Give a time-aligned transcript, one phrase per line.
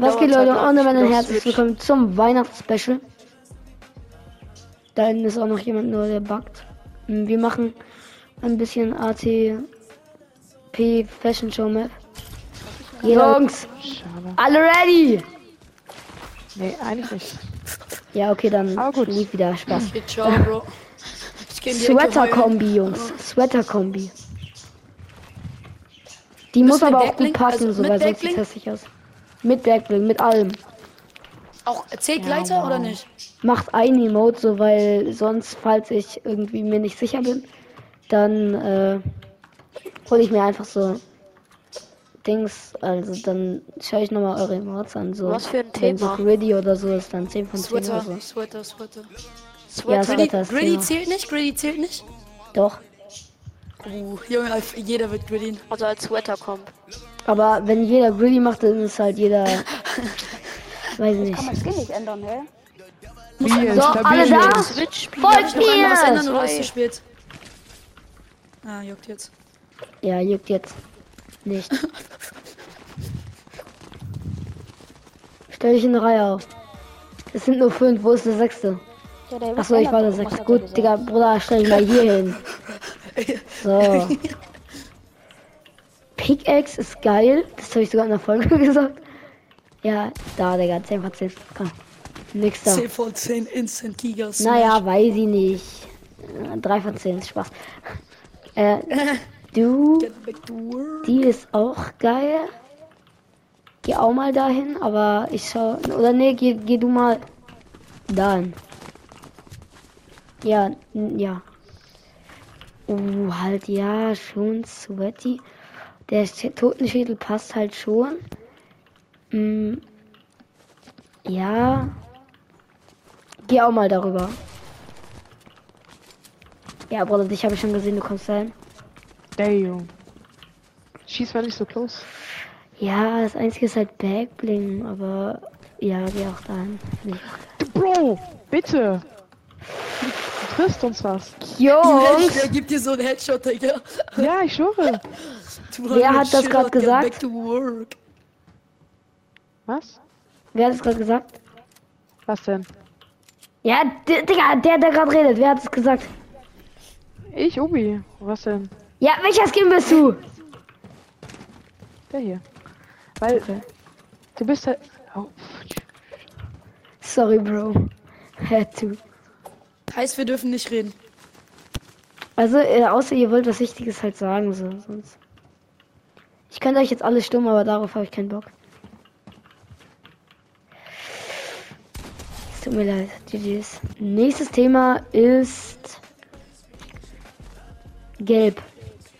[0.00, 0.52] Was geht, Leute?
[0.52, 3.00] Und ein ich herzlich willkommen zum Weihnachtsspecial.
[4.94, 6.64] Da hinten ist auch noch jemand nur, der buggt.
[7.08, 7.74] Mm, Wir machen
[8.42, 9.58] ein bisschen ATP
[11.20, 11.90] Fashion Show Map.
[13.02, 14.34] Jungs, Schade.
[14.36, 15.20] alle ready?
[16.54, 17.38] Nee, eigentlich nicht.
[18.14, 19.08] Ja, okay, dann Aber gut.
[19.08, 19.88] lief wieder Spaß.
[19.88, 20.62] Okay, ciao, Bro.
[21.52, 22.12] Ich geh in die Ecke heulen.
[22.12, 23.12] Sweater-Kombi, Jungs.
[23.18, 24.10] Sweater-Kombi.
[26.54, 28.82] Die muss aber auch gut passen, Also so, weil sonst sieht hässlich aus.
[29.42, 30.48] Mit Backblink, mit allem.
[31.64, 32.66] Auch zählt Gleiter wow.
[32.66, 33.06] oder nicht?
[33.42, 37.44] macht ein Emote so, weil sonst, falls ich irgendwie mir nicht sicher bin,
[38.08, 39.00] dann äh,
[40.10, 40.98] hole ich mir einfach so
[42.26, 45.14] Dings, also dann schaue ich nochmal eure Emotes an.
[45.14, 45.30] So.
[45.30, 46.16] Was für ein Wenn so Thema?
[46.16, 48.20] Gritty oder so ist, dann 10 von 10 oder Sweater, so.
[48.20, 49.00] Sweater, Sweater.
[49.00, 50.04] Ja, Sweater.
[50.04, 50.80] Sweater Gritty, ist Gritty Thema.
[50.82, 51.28] zählt nicht?
[51.28, 52.04] Gritty zählt nicht?
[52.54, 52.78] Doch.
[53.86, 55.56] Uh, Junge, jeder wird Gritty.
[55.70, 56.68] Also als Sweater kommt.
[57.28, 59.44] Aber wenn jeder Gritty macht, dann ist halt jeder.
[60.96, 61.44] weiß ich Kann nicht.
[61.44, 62.40] mein Skin nicht ändern, hä?
[63.38, 64.50] Wie So, alle da?
[64.62, 66.30] Folgt einmal was ändern mir!
[66.32, 67.02] oder ist zu spät?
[68.66, 69.30] Ah, juckt jetzt.
[70.00, 70.74] Ja, juckt jetzt.
[71.44, 71.70] Nicht.
[75.50, 76.48] Stell dich in eine Reihe auf.
[77.34, 78.80] Es sind nur fünf, wo ist der sechste?
[79.30, 80.42] Ja, Achso, ich war der sechste.
[80.44, 82.34] Gut, Digga, Bruder, stell dich mal hier hin.
[83.62, 84.08] So.
[86.28, 87.46] Pickaxe ist geil.
[87.56, 89.00] Das habe ich sogar in der Folge gesagt.
[89.82, 91.32] Ja, da, Digga, 10 von 10.
[91.56, 91.70] Komm.
[92.34, 92.72] Nächster.
[92.72, 94.40] 10 von 10 Instant Kigas.
[94.40, 95.64] Naja, weiß ich nicht.
[96.60, 97.50] 3 von 10, Spaß.
[98.56, 98.76] Äh,
[99.54, 100.00] du,
[101.06, 102.40] die ist auch geil.
[103.80, 105.76] Geh auch mal dahin, aber ich schau.
[105.76, 107.18] Oder nee, geh, geh du mal
[108.08, 108.52] dahin.
[110.44, 111.40] Ja, ja.
[112.86, 115.40] Oh, halt, ja, schon sweaty.
[116.10, 118.16] Der Sch- Totenschädel passt halt schon.
[119.30, 119.74] Mm,
[121.26, 121.88] ja.
[123.46, 124.28] Geh auch mal darüber.
[126.90, 128.52] Ja, Bruder, dich habe ich schon gesehen, du kommst rein.
[129.36, 129.86] Damn.
[131.06, 131.98] Schieß mal nicht so close.
[132.80, 135.40] Ja, das einzige ist halt Backbling, aber
[135.80, 136.78] ja, geh auch dahin.
[137.74, 138.18] Bro,
[138.50, 139.02] bitte.
[140.00, 141.32] Du triffst uns was.
[141.58, 142.40] Jungs!
[142.40, 143.80] Der gibt dir so einen Headshot, Digga.
[144.16, 145.00] Ja, ich schwöre.
[145.78, 147.24] Wer hat das grad gesagt?
[149.66, 150.00] Was?
[150.54, 151.40] Wer hat es gerade gesagt?
[152.26, 152.66] Was denn?
[153.62, 156.04] Ja, Digga, der, der gerade redet, wer hat es gesagt?
[157.34, 158.00] Ich, Obi.
[158.20, 158.68] Was denn?
[159.00, 160.14] Ja, welcher Skin bist du?
[162.12, 162.40] Der hier.
[163.20, 163.42] Weil
[164.36, 164.78] du bist halt.
[165.14, 165.26] Oh,
[167.00, 167.88] Sorry, Bro.
[168.50, 168.92] Had to.
[169.94, 170.92] Heißt, wir dürfen nicht reden.
[172.36, 175.18] Also, äh, außer ihr wollt was Wichtiges halt sagen, so, sonst.
[176.58, 178.42] Ich könnte euch jetzt alles stumm, aber darauf habe ich keinen Bock.
[182.52, 183.80] Es tut mir leid, GG's.
[184.00, 186.00] Nächstes Thema ist
[188.18, 188.60] Gelb.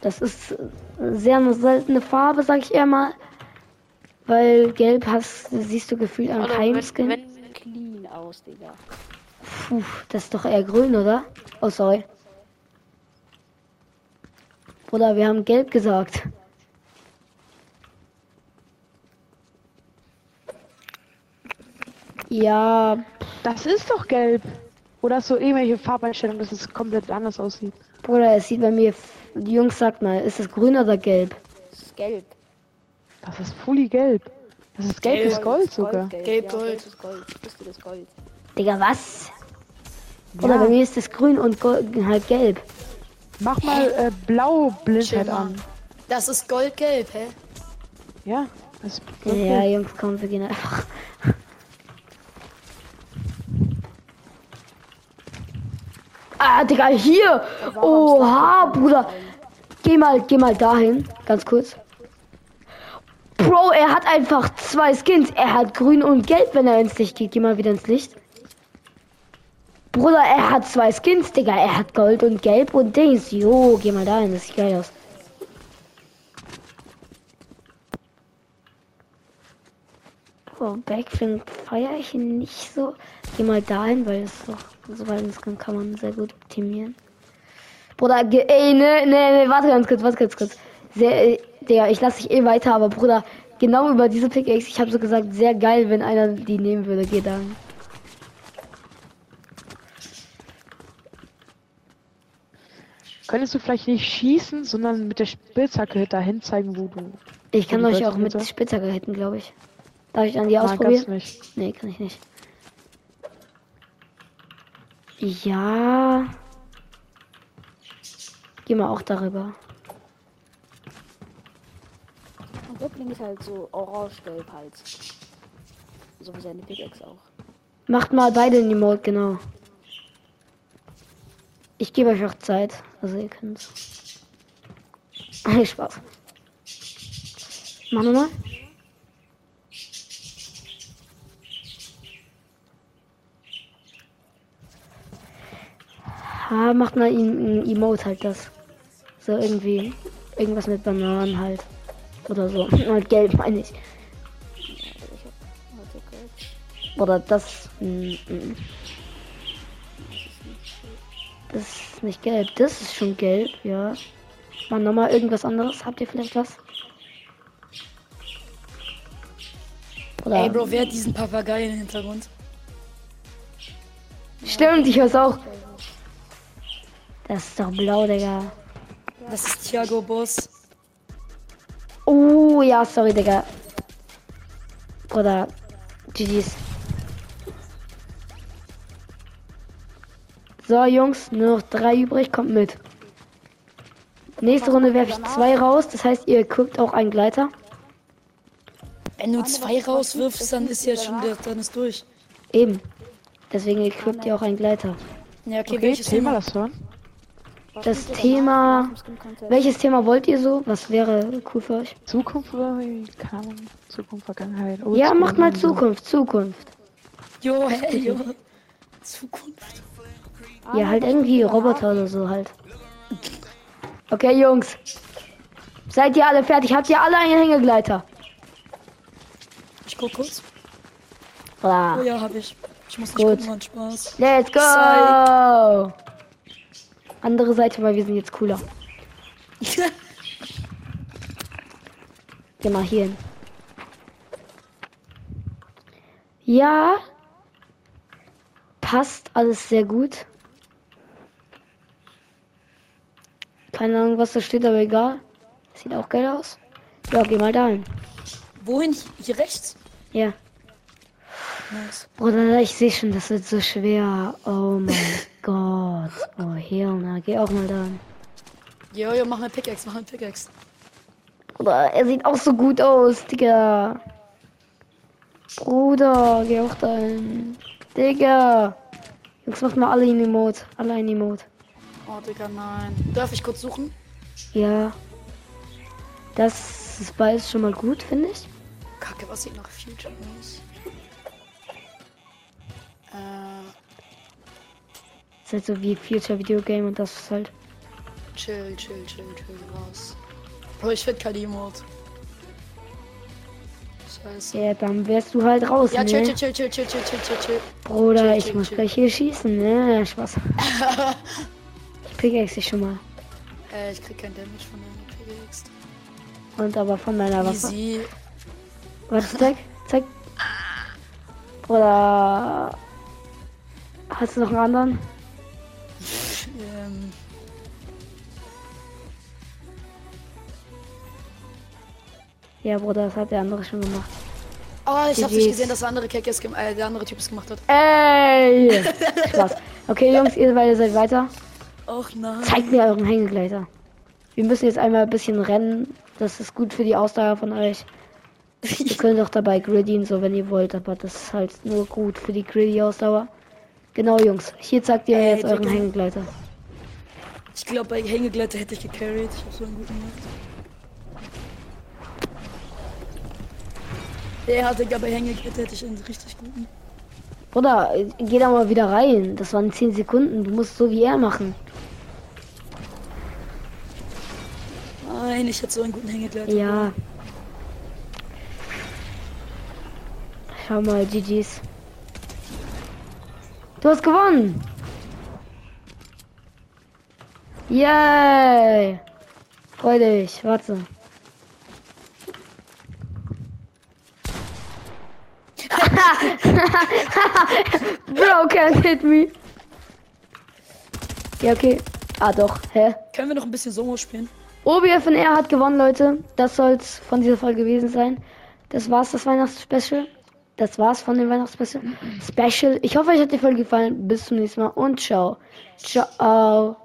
[0.00, 0.58] Das ist
[0.98, 3.12] sehr eine seltene Farbe, sag ich eher mal.
[4.26, 7.08] Weil Gelb hast, siehst du gefühlt an keinem wenn, Skin.
[7.08, 8.74] wenn Clean aus, Digga.
[9.68, 11.22] Puh, das ist doch eher grün, oder?
[11.60, 12.04] Oh, sorry.
[14.88, 16.24] Bruder, wir haben gelb gesagt.
[22.28, 22.98] Ja,
[23.42, 24.42] das ist doch gelb.
[25.00, 27.72] Oder du irgendwelche Farbeinstellungen, dass es komplett anders aussieht?
[28.02, 28.92] Bruder, es sieht bei mir.
[29.34, 31.36] Die Jungs, sagt mal, ist es grün oder gelb?
[31.70, 32.24] Das ist gelb.
[33.22, 34.22] Das ist fully gelb.
[34.76, 35.28] Das ist gelb Gelb.
[35.28, 35.92] bis Gold sogar.
[35.92, 36.24] Goldgelb.
[36.24, 36.66] Gelb, ja, Gold.
[36.66, 37.24] Gelb ist Gold.
[37.44, 38.06] Lustiges Gold.
[38.56, 39.30] Digga, was?
[40.42, 42.60] Oder bei mir ist es grün und Gold, halt gelb.
[43.40, 45.54] Mach mal äh, blau Blindheit an.
[46.08, 47.26] Das ist goldgelb, hä?
[48.24, 48.46] Ja,
[48.82, 50.84] das ist Ja, Jungs, komm, wir gehen einfach.
[56.50, 57.42] Ah, Digga, hier!
[57.82, 59.06] Oha, Bruder!
[59.82, 61.76] Geh mal, geh mal dahin, ganz kurz.
[63.36, 65.30] Bro, er hat einfach zwei Skins.
[65.34, 67.32] Er hat grün und gelb, wenn er ins Licht geht.
[67.32, 68.12] Geh mal wieder ins Licht.
[69.92, 71.54] Bruder, er hat zwei Skins, Digga.
[71.54, 73.30] Er hat Gold und Gelb und Dings.
[73.30, 74.90] Jo, geh mal dahin, das sieht geil aus.
[80.60, 82.94] Oh, Backflip feiere ich nicht so.
[83.36, 84.56] Geh mal dahin, weil es doch,
[84.92, 86.96] soweit es kann, kann man sehr gut optimieren.
[87.96, 90.58] Bruder, ey, ne, ne, ne, warte ganz kurz, warte ganz kurz.
[90.94, 93.24] Sehr, äh, Digga, ich lasse dich eh weiter, aber Bruder,
[93.60, 97.06] genau über diese Pickaxe, ich habe so gesagt, sehr geil, wenn einer die nehmen würde.
[97.06, 97.54] Geh dahin.
[103.28, 107.12] Könntest du vielleicht nicht schießen, sondern mit der Spitzhacke dahin zeigen, wo du.
[107.50, 108.40] Ich kann euch auch mit?
[108.42, 109.52] Spitzhacke hitten, glaube ich.
[110.12, 111.04] Darf ich an die Nein, ausprobieren?
[111.06, 111.56] kannst nicht.
[111.56, 112.18] Nee, kann ich nicht.
[115.18, 116.26] Ja.
[118.64, 119.54] Geh mal auch darüber.
[122.68, 124.72] Und Rippling ist halt so orange-gelb halt.
[126.20, 127.18] So wie seine Pickaxe auch.
[127.86, 129.38] Macht mal beide in die Mode, genau.
[131.78, 132.82] Ich gebe euch auch Zeit.
[133.00, 133.68] Also ihr könnt.
[135.64, 136.00] Spaß.
[137.90, 138.28] Mach nochmal.
[146.50, 148.50] Ha, macht mal ein, ein Emote halt das.
[149.20, 149.92] So irgendwie.
[150.38, 151.64] Irgendwas mit Bananen halt.
[152.28, 152.70] Oder so.
[152.88, 153.72] Halt gelb meine ich.
[156.98, 157.68] Oder das.
[157.80, 158.56] mm, mm.
[161.52, 162.48] Das ist nicht gelb.
[162.56, 163.94] Das ist schon gelb, ja.
[164.68, 165.84] Mal nochmal irgendwas anderes.
[165.84, 166.56] Habt ihr vielleicht was?
[170.24, 172.28] Oder Ey, Bro, wer hat diesen Papagei im Hintergrund?
[174.44, 175.38] Stimmt, ich hör's auch.
[177.28, 178.42] Das ist doch blau, Digga.
[179.30, 180.48] Das ist Thiago Boss.
[182.06, 183.44] Oh, ja, sorry, Digga.
[185.14, 185.46] Oder
[186.14, 186.54] GG's.
[190.66, 192.76] So, Jungs, nur noch drei übrig, kommt mit.
[194.40, 197.48] Nächste Runde werfe ich zwei raus, das heißt, ihr guckt auch einen Gleiter.
[199.16, 202.04] Wenn du zwei rauswirfst, dann ist ja schon der, dann ist durch.
[202.52, 202.80] Eben.
[203.52, 204.94] Deswegen equipt ihr auch einen Gleiter.
[205.44, 206.32] Ja, okay, Okay, welches Thema?
[206.32, 206.72] das hören.
[207.84, 208.90] Das Thema-?
[209.48, 210.62] Welches Thema wollt ihr so?
[210.66, 211.96] Was wäre cool für euch?
[212.04, 213.56] Zukunft oder Ahnung.
[213.88, 214.78] Zukunft, Vergangenheit.
[214.80, 215.52] Ja, Oldschool macht mal.
[215.52, 216.68] Zukunft, Zukunft.
[217.40, 218.16] Jo, hey, jo.
[219.02, 219.82] Zukunft.
[220.74, 222.50] Ja, halt irgendwie Roboter oder so halt.
[224.10, 224.76] Okay, Jungs.
[225.88, 226.72] Seid ihr alle fertig?
[226.74, 228.04] Habt ihr alle einen Hängegleiter?
[229.86, 230.42] Ich guck kurz.
[231.62, 231.96] Ah.
[231.98, 232.54] Oh ja, hab ich.
[232.88, 233.40] Ich muss nicht Gut.
[233.40, 234.18] gucken, Spaß.
[234.18, 235.92] Let's go!
[237.28, 238.58] Andere Seite, weil wir sind jetzt cooler.
[242.60, 243.16] Geh mal hier hin.
[246.44, 246.96] Ja.
[248.80, 250.24] Passt alles sehr gut.
[253.72, 255.20] Keine Ahnung, was da steht, aber egal.
[255.74, 256.58] Sieht auch geil aus.
[257.12, 257.84] Ja, geh mal dahin.
[258.62, 258.96] Wohin?
[259.22, 259.76] Hier rechts?
[260.12, 260.32] Ja.
[261.70, 262.08] Nice.
[262.16, 264.34] Bruder, ich sehe schon, das wird so schwer.
[264.46, 264.50] Oh.
[264.50, 264.80] Oh,
[267.24, 267.98] Geh auch mal dahin.
[268.94, 270.48] Jo, jo, mach mal Pickaxe, mach mal Pickaxe.
[271.54, 274.00] Bruder, er sieht auch so gut aus, Digga.
[275.56, 277.56] Bruder, geh auch dahin.
[277.96, 278.76] Digga.
[279.44, 280.62] Jungs, macht mal alle in Emote.
[280.76, 281.44] Alle in Emote.
[282.06, 282.94] Oh, Digga, nein.
[283.14, 283.92] Darf ich kurz suchen?
[284.52, 284.92] Ja.
[286.36, 288.46] Das ist beides schon mal gut, finde ich.
[289.00, 290.60] Kacke, was sieht nach Future aus?
[293.12, 293.57] Äh,
[295.48, 297.50] Ist halt so wie Future Video Game und das ist halt.
[298.36, 300.14] chill, chill, chill, chill, raus.
[300.78, 301.80] Bro, ich find kein Emote.
[304.22, 304.58] Scheiße.
[304.58, 306.34] Ja, dann wärst du halt raus, Ja, chill, ne?
[306.34, 307.60] chill, chill, chill, chill, chill, chill, chill, chill.
[307.84, 308.76] Bruder, chill, ich chill, muss chill.
[308.76, 310.04] gleich hier schießen, ne?
[310.04, 310.36] Spaß.
[312.10, 312.98] ich pickaxe dich schon mal.
[313.74, 315.64] Äh, ich krieg kein Damage von deiner Pickaxe.
[316.58, 317.68] Und aber von meiner Waffe.
[317.68, 318.00] Easy.
[319.08, 319.56] Warte, zeig,
[319.86, 320.04] zeig.
[321.68, 322.70] Oder
[324.10, 324.98] hast du noch einen anderen?
[332.62, 334.08] Ja, Bruder, das hat der andere schon gemacht.
[334.86, 335.36] oh, ich hab's GG's.
[335.36, 337.58] nicht gesehen, dass der andere gem- äh, der andere Typ es gemacht hat.
[337.68, 338.82] Ey!
[339.32, 339.54] Spaß.
[339.88, 341.28] Okay, Jungs, ihr beide seid weiter.
[341.86, 342.42] Och nein.
[342.42, 343.66] Zeigt mir euren Hängegleiter.
[344.34, 345.94] Wir müssen jetzt einmal ein bisschen rennen.
[346.18, 347.84] Das ist gut für die Ausdauer von euch.
[348.78, 352.18] Ihr könnt auch dabei griddien, so wenn ihr wollt, aber das ist halt nur gut
[352.18, 353.28] für die griddy Ausdauer.
[353.94, 354.52] Genau, Jungs.
[354.58, 355.66] Hier zeigt ihr Ey, jetzt euren.
[355.66, 356.22] Hängegleiter.
[357.56, 359.30] Ich glaube, bei Hängeglätte hätte ich gecarried.
[359.34, 360.12] Ich hab so einen guten gemacht.
[364.48, 366.66] Der hatte ja bei Hängeglätte hätte ich einen richtig guten.
[367.50, 369.36] Bruder, geh da mal wieder rein.
[369.36, 370.42] Das waren 10 Sekunden.
[370.42, 371.54] Du musst so wie er machen.
[375.06, 376.56] Nein, ich hätte so einen guten Hängeglätte.
[376.56, 376.92] Ja.
[380.66, 381.60] Schau mal, GG's.
[383.80, 384.60] Du hast gewonnen.
[387.68, 388.98] Yay.
[389.76, 390.42] Freu dich.
[390.42, 390.78] Warte.
[398.14, 399.28] Bro can't hit me.
[401.42, 401.78] Ja, okay.
[402.20, 402.58] Ah, doch.
[402.72, 402.94] Hä?
[403.14, 404.28] Können wir noch ein bisschen Solo spielen?
[404.64, 406.18] OBFNR hat gewonnen, Leute.
[406.36, 408.18] Das soll's von dieser Folge gewesen sein.
[408.70, 410.06] Das war's, das Weihnachtsspecial.
[410.56, 411.82] Das war's von dem Weihnachtsspecial.
[412.26, 412.78] Special.
[412.82, 414.08] Ich hoffe, euch hat die Folge gefallen.
[414.08, 415.38] Bis zum nächsten Mal und ciao.
[415.78, 416.76] Ciao.